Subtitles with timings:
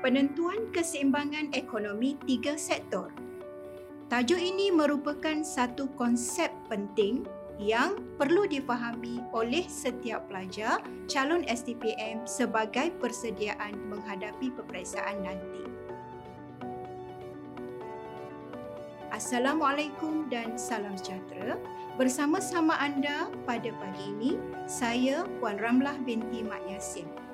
[0.00, 3.12] penentuan keseimbangan ekonomi tiga sektor.
[4.08, 7.28] Tajuk ini merupakan satu konsep penting
[7.60, 15.68] yang perlu difahami oleh setiap pelajar calon STPM sebagai persediaan menghadapi peperiksaan nanti.
[19.12, 21.60] Assalamualaikum dan salam sejahtera.
[22.00, 24.32] Bersama-sama anda pada pagi ini,
[24.64, 27.29] saya Puan Ramlah binti Mak Yasin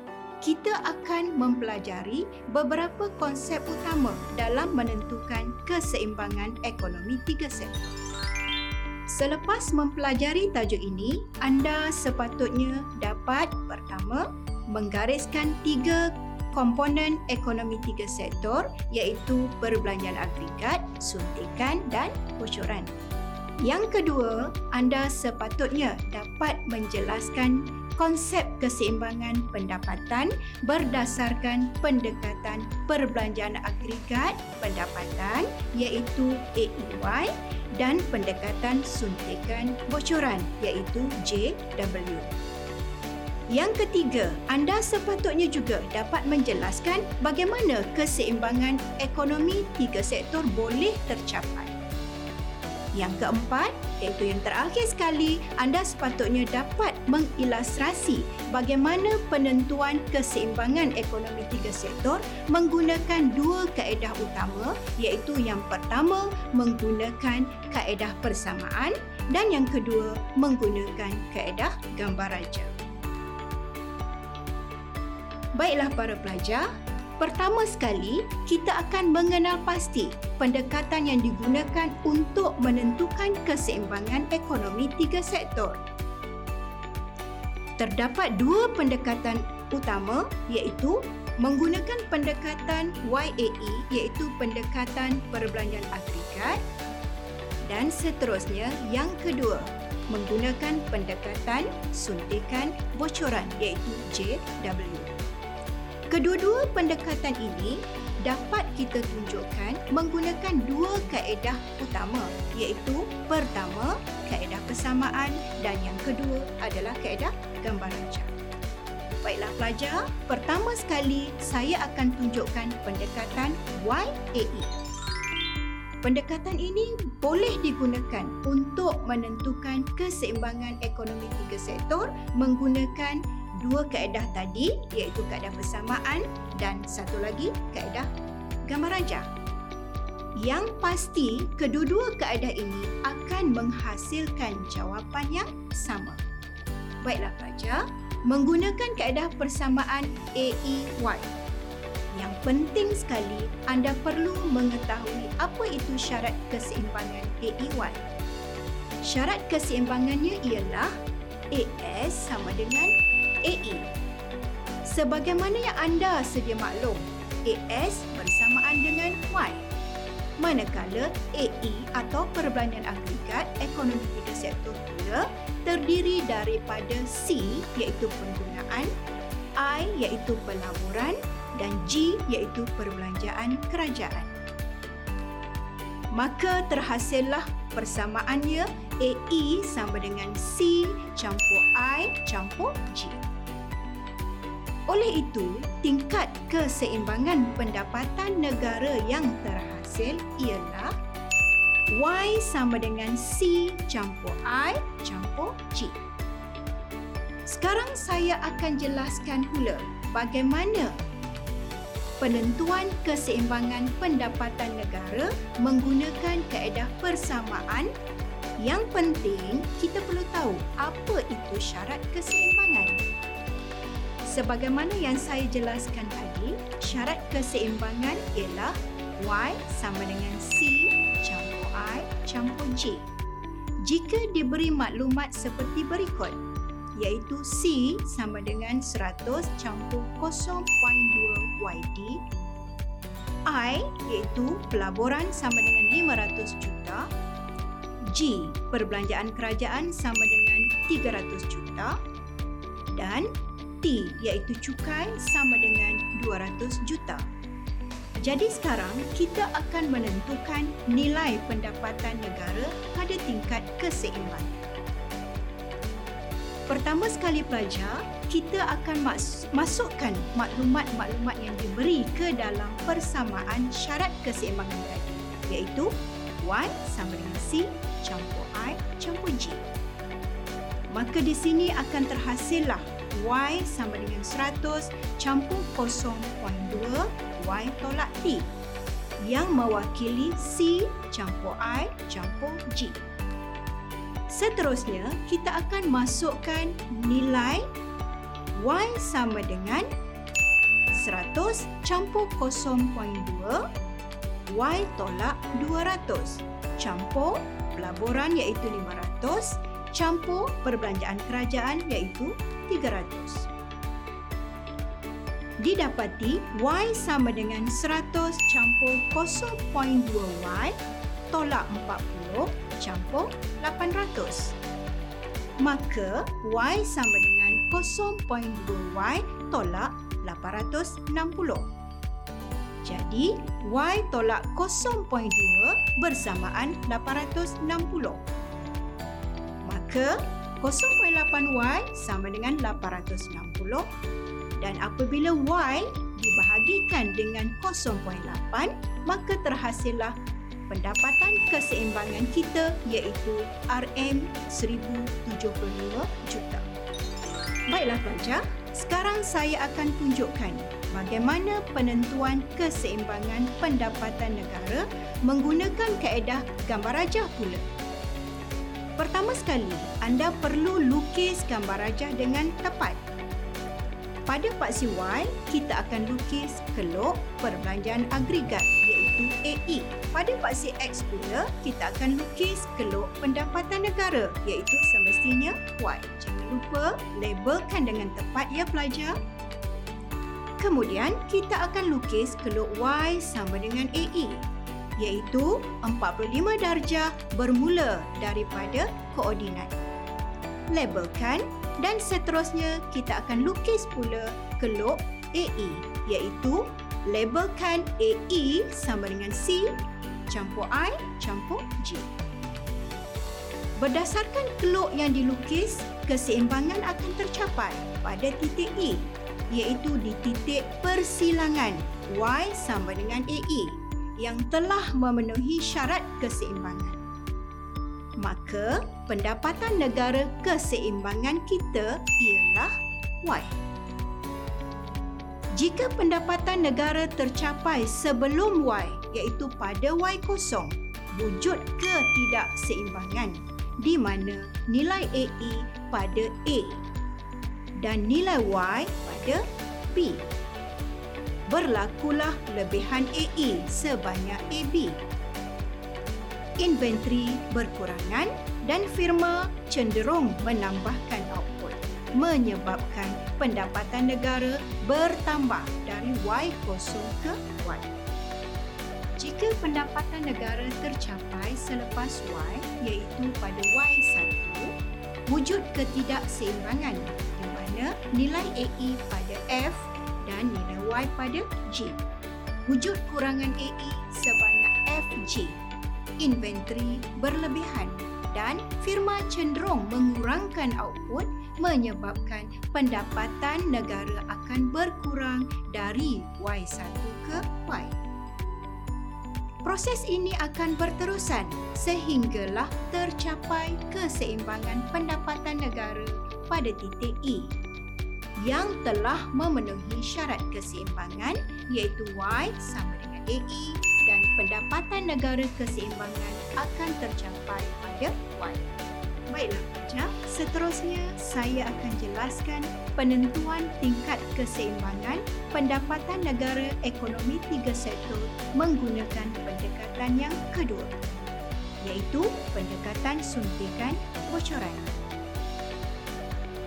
[0.46, 2.23] kita akan mempelajari
[2.54, 7.82] beberapa konsep utama dalam menentukan keseimbangan ekonomi tiga sektor.
[9.10, 14.30] Selepas mempelajari tajuk ini, anda sepatutnya dapat pertama
[14.70, 16.14] menggariskan tiga
[16.54, 22.87] komponen ekonomi tiga sektor iaitu perbelanjaan agregat, suntikan dan bocoran.
[23.66, 30.30] Yang kedua, anda sepatutnya dapat menjelaskan konsep keseimbangan pendapatan
[30.68, 37.26] berdasarkan pendekatan perbelanjaan agregat pendapatan iaitu AEY
[37.80, 41.96] dan pendekatan suntikan bocoran iaitu JW.
[43.46, 51.76] Yang ketiga, anda sepatutnya juga dapat menjelaskan bagaimana keseimbangan ekonomi tiga sektor boleh tercapai.
[52.96, 61.68] Yang keempat, iaitu yang terakhir sekali, anda sepatutnya dapat mengilustrasi bagaimana penentuan keseimbangan ekonomi tiga
[61.68, 62.16] sektor
[62.48, 68.97] menggunakan dua kaedah utama iaitu yang pertama menggunakan kaedah persamaan
[69.28, 72.64] dan yang kedua menggunakan kaedah gambar raja.
[75.56, 76.69] Baiklah para pelajar,
[77.16, 85.72] Pertama sekali, kita akan mengenal pasti pendekatan yang digunakan untuk menentukan keseimbangan ekonomi tiga sektor.
[87.81, 89.41] Terdapat dua pendekatan
[89.72, 91.00] utama iaitu
[91.41, 96.60] menggunakan pendekatan YAE iaitu pendekatan perbelanjaan agregat
[97.68, 99.60] dan seterusnya yang kedua
[100.12, 105.05] menggunakan pendekatan suntikan bocoran iaitu JW.
[106.06, 107.82] Kedua-dua pendekatan ini
[108.22, 112.22] dapat kita tunjukkan menggunakan dua kaedah utama
[112.54, 113.98] iaitu pertama
[114.30, 115.34] kaedah persamaan
[115.66, 117.34] dan yang kedua adalah kaedah
[117.66, 118.30] gambar rancang.
[119.26, 120.00] Baiklah pelajar,
[120.30, 123.50] pertama sekali saya akan tunjukkan pendekatan
[123.82, 124.46] YAE.
[126.06, 133.26] Pendekatan ini boleh digunakan untuk menentukan keseimbangan ekonomi tiga sektor menggunakan
[133.64, 136.24] dua kaedah tadi iaitu kaedah persamaan
[136.60, 138.04] dan satu lagi kaedah
[138.68, 139.24] gambar rajah.
[140.36, 146.12] Yang pasti kedua-dua kaedah ini akan menghasilkan jawapan yang sama.
[147.00, 147.88] Baiklah pelajar,
[148.28, 150.04] menggunakan kaedah persamaan
[150.36, 151.20] AEY.
[152.20, 157.92] Yang penting sekali anda perlu mengetahui apa itu syarat keseimbangan AEY.
[159.00, 160.90] Syarat keseimbangannya ialah
[161.54, 163.16] AS sama dengan
[163.46, 163.78] AE.
[164.82, 166.98] Sebagaimana yang anda sedia maklum,
[167.46, 169.52] AS bersamaan dengan Y.
[170.36, 175.24] Manakala AE atau perbelanjaan agregat ekonomi tiga sektor pula
[175.64, 177.40] terdiri daripada C
[177.80, 178.84] iaitu penggunaan,
[179.56, 181.16] I iaitu pelaburan
[181.56, 184.26] dan G iaitu perbelanjaan kerajaan.
[186.12, 188.64] Maka terhasillah persamaannya
[189.00, 190.84] AE sama dengan C
[191.16, 193.08] campur I campur G.
[194.86, 200.94] Oleh itu, tingkat keseimbangan pendapatan negara yang terhasil ialah
[201.98, 205.91] Y sama dengan C campur I campur G.
[207.47, 209.78] Sekarang saya akan jelaskan pula
[210.14, 210.91] bagaimana
[212.22, 215.30] penentuan keseimbangan pendapatan negara
[215.62, 217.91] menggunakan kaedah persamaan
[218.62, 223.16] yang penting kita perlu tahu apa itu syarat keseimbangan.
[224.36, 226.53] Sebagaimana yang saya jelaskan tadi,
[226.84, 228.77] syarat keseimbangan ialah
[229.24, 230.60] Y sama dengan C
[231.24, 233.00] campur I campur J.
[233.88, 236.36] Jika diberi maklumat seperti berikut,
[237.00, 239.24] iaitu C sama dengan 100
[239.56, 240.68] campur 0.2
[241.65, 242.21] YD,
[243.48, 243.80] I
[244.12, 247.09] iaitu pelaburan sama dengan 500 juta,
[248.12, 250.60] G perbelanjaan kerajaan sama dengan
[250.92, 251.97] 300 juta
[253.00, 253.24] dan
[253.86, 255.94] Iaitu cukai sama dengan
[256.27, 257.15] 200 juta.
[258.27, 262.67] Jadi sekarang kita akan menentukan nilai pendapatan negara
[262.99, 264.67] pada tingkat keseimbangan.
[266.67, 274.75] Pertama sekali pelajar, kita akan mas- masukkan maklumat-maklumat yang diberi ke dalam persamaan syarat keseimbangan
[274.91, 275.15] tadi
[275.55, 275.87] iaitu
[276.43, 277.71] Y sama dengan C
[278.03, 279.55] campur I campur G.
[280.91, 282.83] Maka di sini akan terhasillah
[283.25, 286.13] Y sama dengan 100 campur 0.2
[287.47, 288.43] Y tolak T
[289.25, 290.85] yang mewakili C
[291.15, 292.93] campur I campur G.
[294.27, 296.69] Seterusnya, kita akan masukkan
[297.09, 297.65] nilai
[298.61, 299.87] Y sama dengan
[301.07, 301.33] 100
[301.87, 302.67] campur 0.2
[304.55, 306.43] Y tolak 200
[306.77, 307.41] campur
[307.75, 308.67] pelaburan iaitu
[309.23, 309.59] 500
[309.97, 312.37] campur perbelanjaan kerajaan iaitu
[312.69, 313.57] 300.
[315.65, 318.13] Didapati Y sama dengan 100
[318.53, 318.95] campur
[319.65, 320.69] 0.2Y
[321.33, 321.65] tolak
[322.37, 322.47] 40
[322.79, 323.33] campur
[323.65, 324.53] 800.
[325.57, 329.17] Maka Y sama dengan 0.2Y
[329.49, 329.91] tolak
[330.29, 331.17] 860.
[332.87, 333.35] Jadi
[333.67, 335.09] Y tolak 0.2
[335.99, 337.65] bersamaan 860.
[339.67, 340.21] Maka
[340.61, 343.32] 0.8Y sama dengan 860
[344.64, 345.76] dan apabila Y
[346.20, 348.73] dibahagikan dengan 0.8
[349.05, 350.17] maka terhasillah
[350.67, 353.35] pendapatan keseimbangan kita iaitu
[353.70, 355.55] RM 1075
[356.26, 356.61] juta.
[357.67, 360.55] Baiklah pelajar, sekarang saya akan tunjukkan
[360.94, 364.87] bagaimana penentuan keseimbangan pendapatan negara
[365.26, 367.59] menggunakan kaedah gambar rajah pula.
[368.97, 369.69] Pertama sekali,
[370.01, 372.97] anda perlu lukis gambar rajah dengan tepat.
[374.25, 375.23] Pada paksi Y,
[375.53, 379.79] kita akan lukis kelok perbelanjaan agregat iaitu AE.
[380.11, 385.99] Pada paksi X pula, kita akan lukis kelok pendapatan negara iaitu semestinya Y.
[386.19, 386.85] Jangan lupa
[387.21, 389.15] labelkan dengan tepat ya pelajar.
[390.57, 394.56] Kemudian, kita akan lukis kelok Y sama dengan AE
[394.97, 399.69] iaitu 45 darjah bermula daripada koordinat.
[400.73, 401.45] Labelkan
[401.85, 404.99] dan seterusnya kita akan lukis pula kelok
[405.37, 405.69] AE
[406.09, 406.65] iaitu
[407.07, 409.69] labelkan AE sama dengan C
[410.33, 410.91] campur I
[411.23, 412.01] campur G.
[413.77, 415.77] Berdasarkan kelok yang dilukis,
[416.09, 418.97] keseimbangan akan tercapai pada titik E
[419.53, 421.77] iaitu di titik persilangan
[422.17, 423.86] Y sama dengan AE
[424.17, 426.97] yang telah memenuhi syarat keseimbangan
[428.17, 432.73] maka pendapatan negara keseimbangan kita ialah
[433.29, 433.43] Y.
[435.57, 438.87] Jika pendapatan negara tercapai sebelum Y
[439.17, 440.69] iaitu pada Y kosong,
[441.17, 443.33] wujud ketidakseimbangan
[443.81, 445.53] di mana nilai AE
[445.93, 446.61] pada A
[447.81, 449.37] dan nilai Y pada
[449.97, 450.12] B.
[451.47, 454.91] Berlakulah lebihan AE sebanyak AB
[456.57, 458.29] inventory berkurangan
[458.65, 461.73] dan firma cenderung menambahkan output
[462.17, 464.57] menyebabkan pendapatan negara
[464.89, 466.81] bertambah dari Y0
[467.21, 467.35] ke
[467.69, 467.81] Y.
[469.17, 472.53] Jika pendapatan negara tercapai selepas Y
[472.89, 474.29] iaitu pada Y1,
[475.29, 479.76] wujud ketidakseimbangan di mana nilai AE pada F
[480.26, 481.40] dan nilai Y pada
[481.71, 481.90] G.
[482.66, 485.47] Wujud kurangan AE sebanyak FG
[486.18, 487.88] inventory berlebihan
[488.37, 491.25] dan firma cenderung mengurangkan output
[491.56, 496.92] menyebabkan pendapatan negara akan berkurang dari Y1
[497.25, 497.87] ke Y.
[499.64, 501.42] Proses ini akan berterusan
[501.75, 506.06] sehinggalah tercapai keseimbangan pendapatan negara
[506.47, 507.65] pada titik E
[508.45, 511.38] yang telah memenuhi syarat keseimbangan
[511.73, 513.64] iaitu Y sama dengan AE
[514.07, 518.11] dan pendapatan negara keseimbangan akan tercapai pada
[518.43, 518.55] Y.
[519.26, 522.62] Baiklah pelajar, seterusnya saya akan jelaskan
[522.95, 525.19] penentuan tingkat keseimbangan
[525.50, 528.23] pendapatan negara ekonomi tiga sektor
[528.55, 530.87] menggunakan pendekatan yang kedua
[531.87, 533.95] iaitu pendekatan suntikan
[534.35, 534.96] bocoran.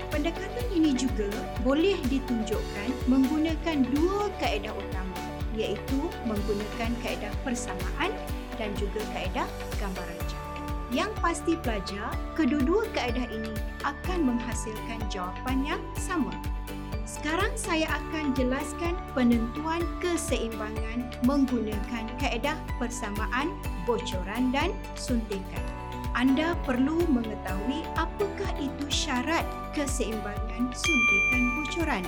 [0.09, 1.29] Pendekatan ini juga
[1.61, 5.21] boleh ditunjukkan menggunakan dua kaedah utama
[5.53, 8.11] iaitu menggunakan kaedah persamaan
[8.57, 9.47] dan juga kaedah
[9.77, 10.39] gambar raja.
[10.89, 13.53] Yang pasti pelajar, kedua-dua kaedah ini
[13.85, 16.33] akan menghasilkan jawapan yang sama.
[17.05, 23.53] Sekarang saya akan jelaskan penentuan keseimbangan menggunakan kaedah persamaan,
[23.85, 25.78] bocoran dan suntikan.
[26.17, 29.45] Anda perlu mengetahui apakah itu syarat
[29.77, 32.05] keseimbangan suntikan bocoran.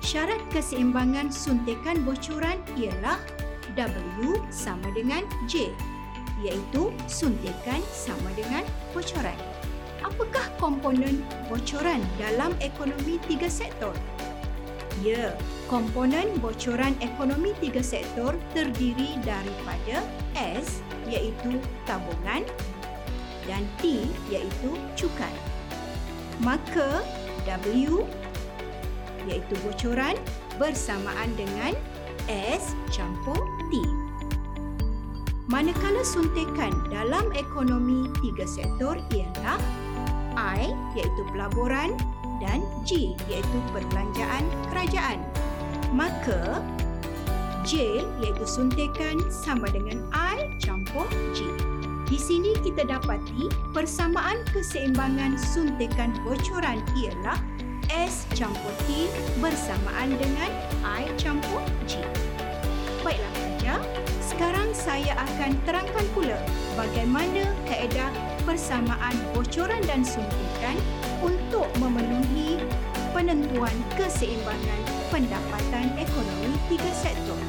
[0.00, 3.20] Syarat keseimbangan suntikan bocoran ialah
[3.76, 5.70] W sama dengan J
[6.42, 8.64] iaitu suntikan sama dengan
[8.94, 9.36] bocoran.
[10.02, 13.92] Apakah komponen bocoran dalam ekonomi tiga sektor?
[14.98, 15.30] Ya,
[15.70, 20.02] komponen bocoran ekonomi tiga sektor terdiri daripada
[20.34, 22.42] S iaitu tabungan
[23.48, 25.32] dan T iaitu cukai.
[26.44, 27.02] Maka
[27.48, 28.04] W
[29.26, 30.14] iaitu bocoran
[30.60, 31.72] bersamaan dengan
[32.28, 33.40] S campur
[33.72, 33.82] T.
[35.48, 39.56] Manakala suntikan dalam ekonomi tiga sektor ialah
[40.36, 41.96] I iaitu pelaburan
[42.38, 45.18] dan G iaitu perbelanjaan kerajaan.
[45.96, 46.60] Maka
[47.64, 51.48] J iaitu suntikan sama dengan I campur G.
[52.08, 57.36] Di sini kita dapati persamaan keseimbangan suntikan bocoran ialah
[57.92, 59.12] S campur T
[59.44, 60.48] bersamaan dengan
[60.80, 62.00] I campur G.
[63.04, 63.80] Baiklah pelajar,
[64.24, 66.40] sekarang saya akan terangkan pula
[66.80, 68.08] bagaimana kaedah
[68.48, 70.80] persamaan bocoran dan suntikan
[71.20, 72.56] untuk memenuhi
[73.12, 74.80] penentuan keseimbangan
[75.12, 77.40] pendapatan ekonomi tiga sektor.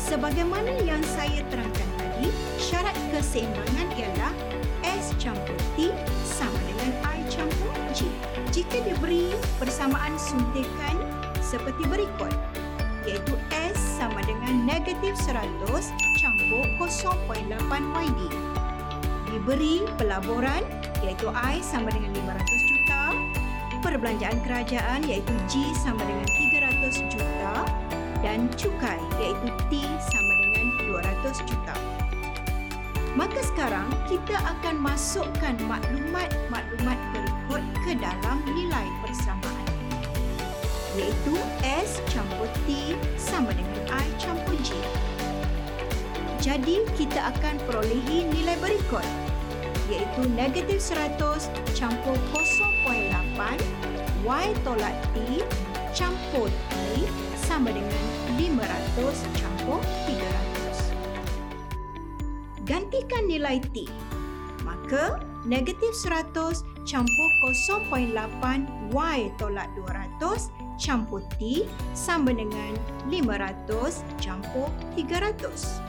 [0.00, 1.87] Sebagaimana yang saya terangkan
[2.18, 4.34] tadi, syarat keseimbangan ialah
[4.82, 5.94] S campur T
[6.26, 8.10] sama dengan I campur G.
[8.50, 9.30] Jika diberi
[9.62, 10.98] persamaan suntikan
[11.38, 12.34] seperti berikut,
[13.06, 15.38] iaitu S sama dengan negatif 100
[16.18, 17.54] campur 0.8
[18.02, 18.20] YD.
[19.30, 20.66] Diberi pelaburan
[21.06, 23.02] iaitu I sama dengan 500 juta,
[23.78, 27.54] perbelanjaan kerajaan iaitu G sama dengan 300 juta
[28.26, 31.97] dan cukai iaitu T sama dengan 200 juta.
[33.18, 39.66] Maka sekarang kita akan masukkan maklumat-maklumat berikut ke dalam nilai persamaan.
[40.94, 41.34] Iaitu
[41.66, 44.70] S campur T sama dengan I campur G.
[46.38, 49.02] Jadi kita akan perolehi nilai berikut
[49.90, 51.18] iaitu negatif 100
[51.74, 53.18] campur 0.8
[54.22, 55.42] Y tolak T
[55.90, 56.74] campur T
[57.34, 58.04] sama dengan
[58.38, 60.47] 500 campur 300
[62.68, 63.88] gantikan nilai T.
[64.62, 66.36] Maka, negatif 100
[66.84, 69.72] campur 0.8 Y tolak
[70.20, 71.64] 200 campur T
[71.96, 72.76] sama dengan
[73.08, 75.80] 500 campur 300.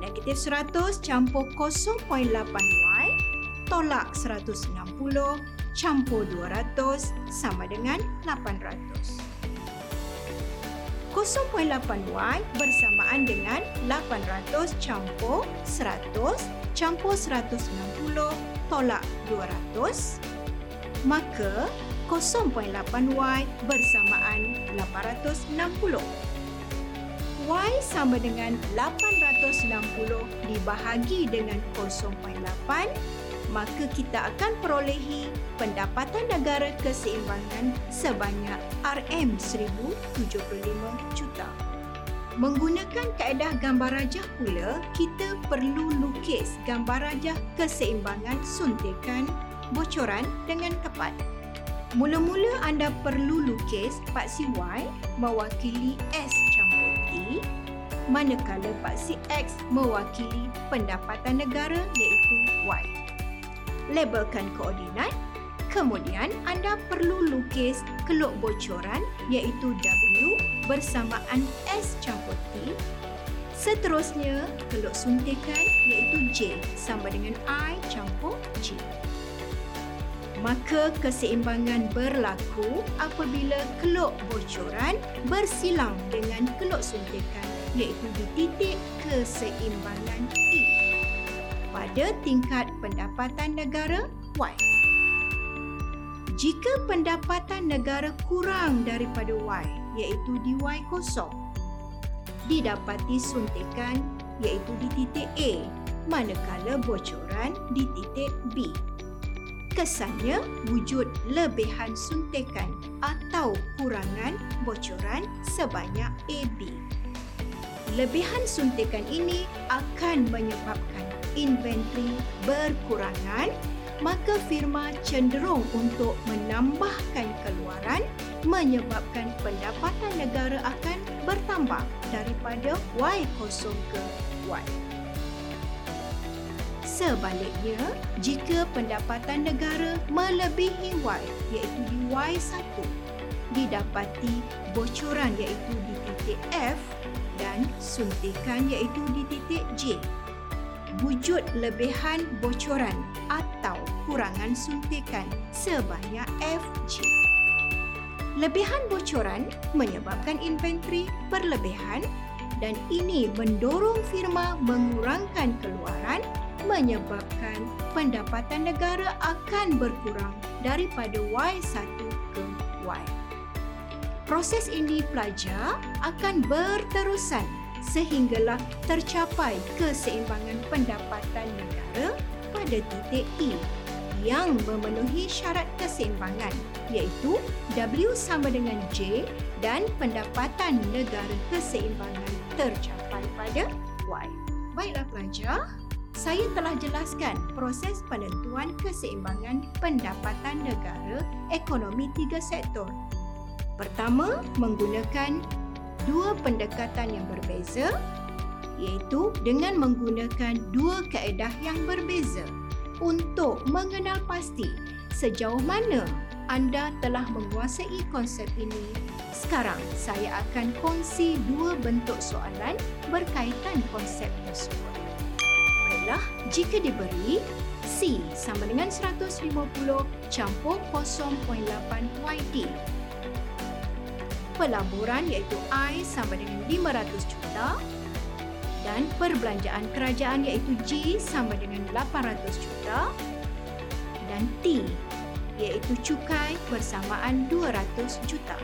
[0.00, 3.06] Negatif 100 campur 0.8 Y
[3.68, 4.64] tolak 160
[5.76, 9.23] campur 200 sama dengan 800.
[11.14, 16.10] 0.8Y bersamaan dengan 800 campur 100
[16.74, 17.54] campur 160
[18.66, 20.34] tolak 200
[21.06, 21.70] maka
[22.08, 24.40] 0.8Y bersamaan
[24.76, 26.00] 860.
[27.44, 32.88] Y sama dengan 860 dibahagi dengan 0.8
[33.54, 40.82] maka kita akan perolehi pendapatan negara keseimbangan sebanyak RM1075
[41.14, 41.46] juta.
[42.34, 49.30] Menggunakan kaedah gambar rajah pula, kita perlu lukis gambar rajah keseimbangan suntikan
[49.70, 51.14] bocoran dengan tepat.
[51.94, 54.82] Mula-mula anda perlu lukis paksi Y
[55.14, 57.38] mewakili S campur T
[58.10, 63.03] manakala paksi X mewakili pendapatan negara iaitu Y
[63.92, 65.12] labelkan koordinat.
[65.68, 70.18] Kemudian anda perlu lukis keluk bocoran iaitu W
[70.70, 72.72] bersamaan S campur T.
[73.58, 76.38] Seterusnya, keluk suntikan iaitu J
[76.78, 78.78] sama dengan I campur G.
[80.44, 90.63] Maka keseimbangan berlaku apabila keluk bocoran bersilang dengan keluk suntikan iaitu di titik keseimbangan E
[91.94, 94.54] pada tingkat pendapatan negara Y.
[96.34, 99.64] Jika pendapatan negara kurang daripada Y
[100.02, 101.30] iaitu di Y kosong,
[102.50, 104.02] didapati suntikan
[104.42, 105.52] iaitu di titik A
[106.10, 108.74] manakala bocoran di titik B.
[109.78, 110.42] Kesannya
[110.74, 112.74] wujud lebihan suntikan
[113.06, 114.34] atau kurangan
[114.66, 116.74] bocoran sebanyak AB.
[117.94, 121.03] Lebihan suntikan ini akan menyebabkan
[121.34, 122.14] inventory
[122.48, 123.50] berkurangan,
[124.02, 128.02] maka firma cenderung untuk menambahkan keluaran
[128.42, 134.02] menyebabkan pendapatan negara akan bertambah daripada Y0 ke
[134.50, 134.64] Y.
[136.84, 137.80] Sebaliknya,
[138.22, 142.62] jika pendapatan negara melebihi Y iaitu di Y1,
[143.54, 144.34] didapati
[144.74, 146.78] bocoran iaitu di titik F
[147.38, 149.98] dan suntikan iaitu di titik J.
[151.02, 152.94] Wujud lebihan bocoran
[153.26, 153.74] atau
[154.06, 157.02] kurangan suntikan sebanyak FJ.
[158.38, 162.06] Lebihan bocoran menyebabkan inventory berlebihan
[162.62, 166.22] dan ini mendorong firma mengurangkan keluaran
[166.66, 167.58] menyebabkan
[167.92, 171.86] pendapatan negara akan berkurang daripada Y1
[172.34, 172.44] ke
[172.86, 173.02] Y.
[174.24, 177.44] Proses ini pelajar akan berterusan
[177.90, 182.16] sehinggalah tercapai keseimbangan pendapatan negara
[182.54, 183.52] pada titik E
[184.24, 186.54] yang memenuhi syarat keseimbangan
[186.88, 187.36] iaitu
[187.76, 189.28] W sama dengan J
[189.60, 193.68] dan pendapatan negara keseimbangan tercapai pada
[194.08, 194.26] Y.
[194.74, 195.60] Baiklah pelajar,
[196.16, 201.20] saya telah jelaskan proses penentuan keseimbangan pendapatan negara
[201.52, 202.88] ekonomi tiga sektor.
[203.74, 205.42] Pertama, menggunakan
[206.08, 207.96] dua pendekatan yang berbeza
[208.80, 212.44] iaitu dengan menggunakan dua kaedah yang berbeza
[212.98, 214.68] untuk mengenal pasti
[215.14, 216.02] sejauh mana
[216.52, 218.92] anda telah menguasai konsep ini.
[219.32, 222.76] Sekarang saya akan kongsi dua bentuk soalan
[223.08, 224.94] berkaitan konsep tersebut.
[225.88, 227.40] Baiklah, jika diberi
[227.84, 229.48] C sama dengan 150
[230.28, 231.48] campur 0.8
[232.24, 232.68] YD.
[234.54, 237.74] Pelaburan iaitu I sama dengan 500 juta
[238.86, 243.10] dan perbelanjaan kerajaan iaitu G sama dengan 800 juta
[244.30, 244.86] dan T
[245.58, 248.58] iaitu cukai bersamaan 200 juta.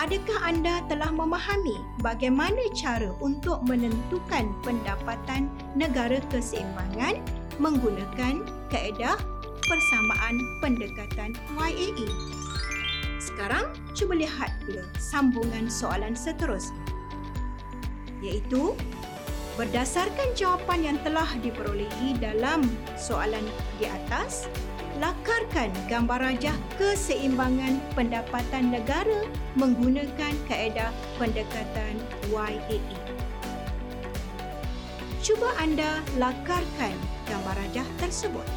[0.00, 7.20] Adakah anda telah memahami bagaimana cara untuk menentukan pendapatan negara keseimbangan
[7.60, 8.40] menggunakan
[8.72, 9.20] kaedah
[9.68, 12.08] persamaan pendekatan YAE?
[13.20, 16.80] Sekarang, cuba lihat pula sambungan soalan seterusnya.
[18.24, 18.72] Iaitu,
[19.60, 22.64] berdasarkan jawapan yang telah diperolehi dalam
[22.96, 23.44] soalan
[23.76, 24.48] di atas,
[24.96, 29.28] lakarkan gambar rajah keseimbangan pendapatan negara
[29.60, 30.88] menggunakan kaedah
[31.20, 32.00] pendekatan
[32.32, 32.80] YAE.
[35.20, 36.96] Cuba anda lakarkan
[37.28, 38.48] gambar rajah tersebut.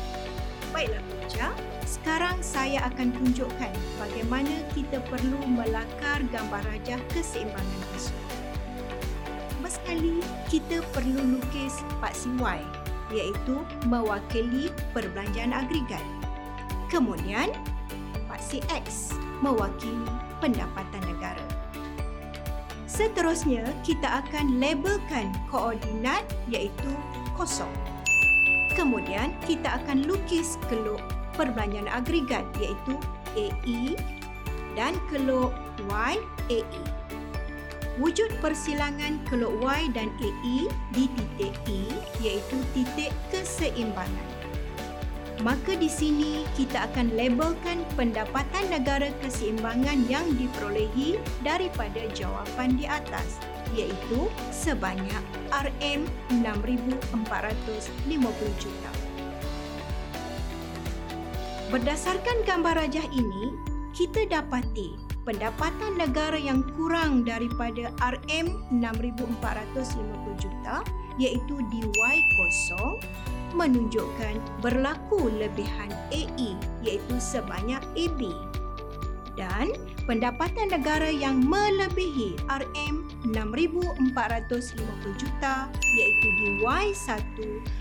[0.71, 1.51] Baiklah pelajar,
[1.83, 8.42] sekarang saya akan tunjukkan bagaimana kita perlu melakar gambar rajah keseimbangan tersebut.
[9.63, 10.19] Pertama sekali,
[10.51, 12.59] kita perlu lukis paksi Y
[13.15, 16.03] iaitu mewakili perbelanjaan agregat.
[16.91, 17.47] Kemudian,
[18.27, 20.03] paksi X mewakili
[20.43, 21.47] pendapatan negara.
[22.91, 26.91] Seterusnya, kita akan labelkan koordinat iaitu
[27.39, 27.71] kosong.
[28.75, 30.99] Kemudian, kita akan lukis keluk
[31.39, 32.99] perbelanjaan agregat iaitu
[33.39, 33.95] AE
[34.75, 35.55] dan keluk
[35.87, 37.02] YAE.
[38.01, 40.65] Wujud persilangan keluk Y dan AE
[40.97, 41.93] di titik E
[42.25, 44.33] iaitu titik keseimbangan.
[45.45, 53.37] Maka di sini kita akan labelkan pendapatan negara keseimbangan yang diperolehi daripada jawapan di atas
[53.77, 55.21] iaitu sebanyak
[55.53, 57.13] RM6,450
[58.57, 58.89] juta.
[61.69, 63.53] Berdasarkan gambar rajah ini,
[63.93, 70.83] kita dapati pendapatan negara yang kurang daripada RM6,450 juta
[71.19, 72.99] iaitu DY kosong
[73.53, 78.33] menunjukkan berlaku lebihan AE iaitu sebanyak AB
[79.33, 79.73] dan
[80.05, 87.21] pendapatan negara yang melebihi RM6,450 juta iaitu DY1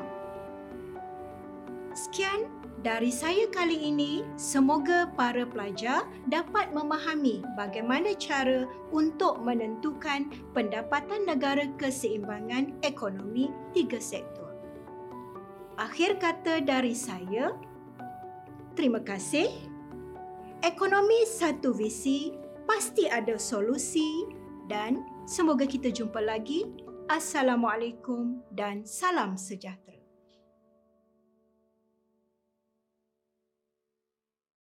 [1.98, 2.46] Sekian
[2.78, 11.66] dari saya kali ini, semoga para pelajar dapat memahami bagaimana cara untuk menentukan pendapatan negara
[11.74, 14.54] keseimbangan ekonomi tiga sektor.
[15.74, 17.50] Akhir kata dari saya,
[18.78, 19.50] terima kasih.
[20.62, 22.30] Ekonomi satu visi
[22.62, 24.22] pasti ada solusi
[24.70, 26.64] dan semoga kita jumpa lagi.
[27.04, 29.87] Assalamualaikum dan salam sejahtera.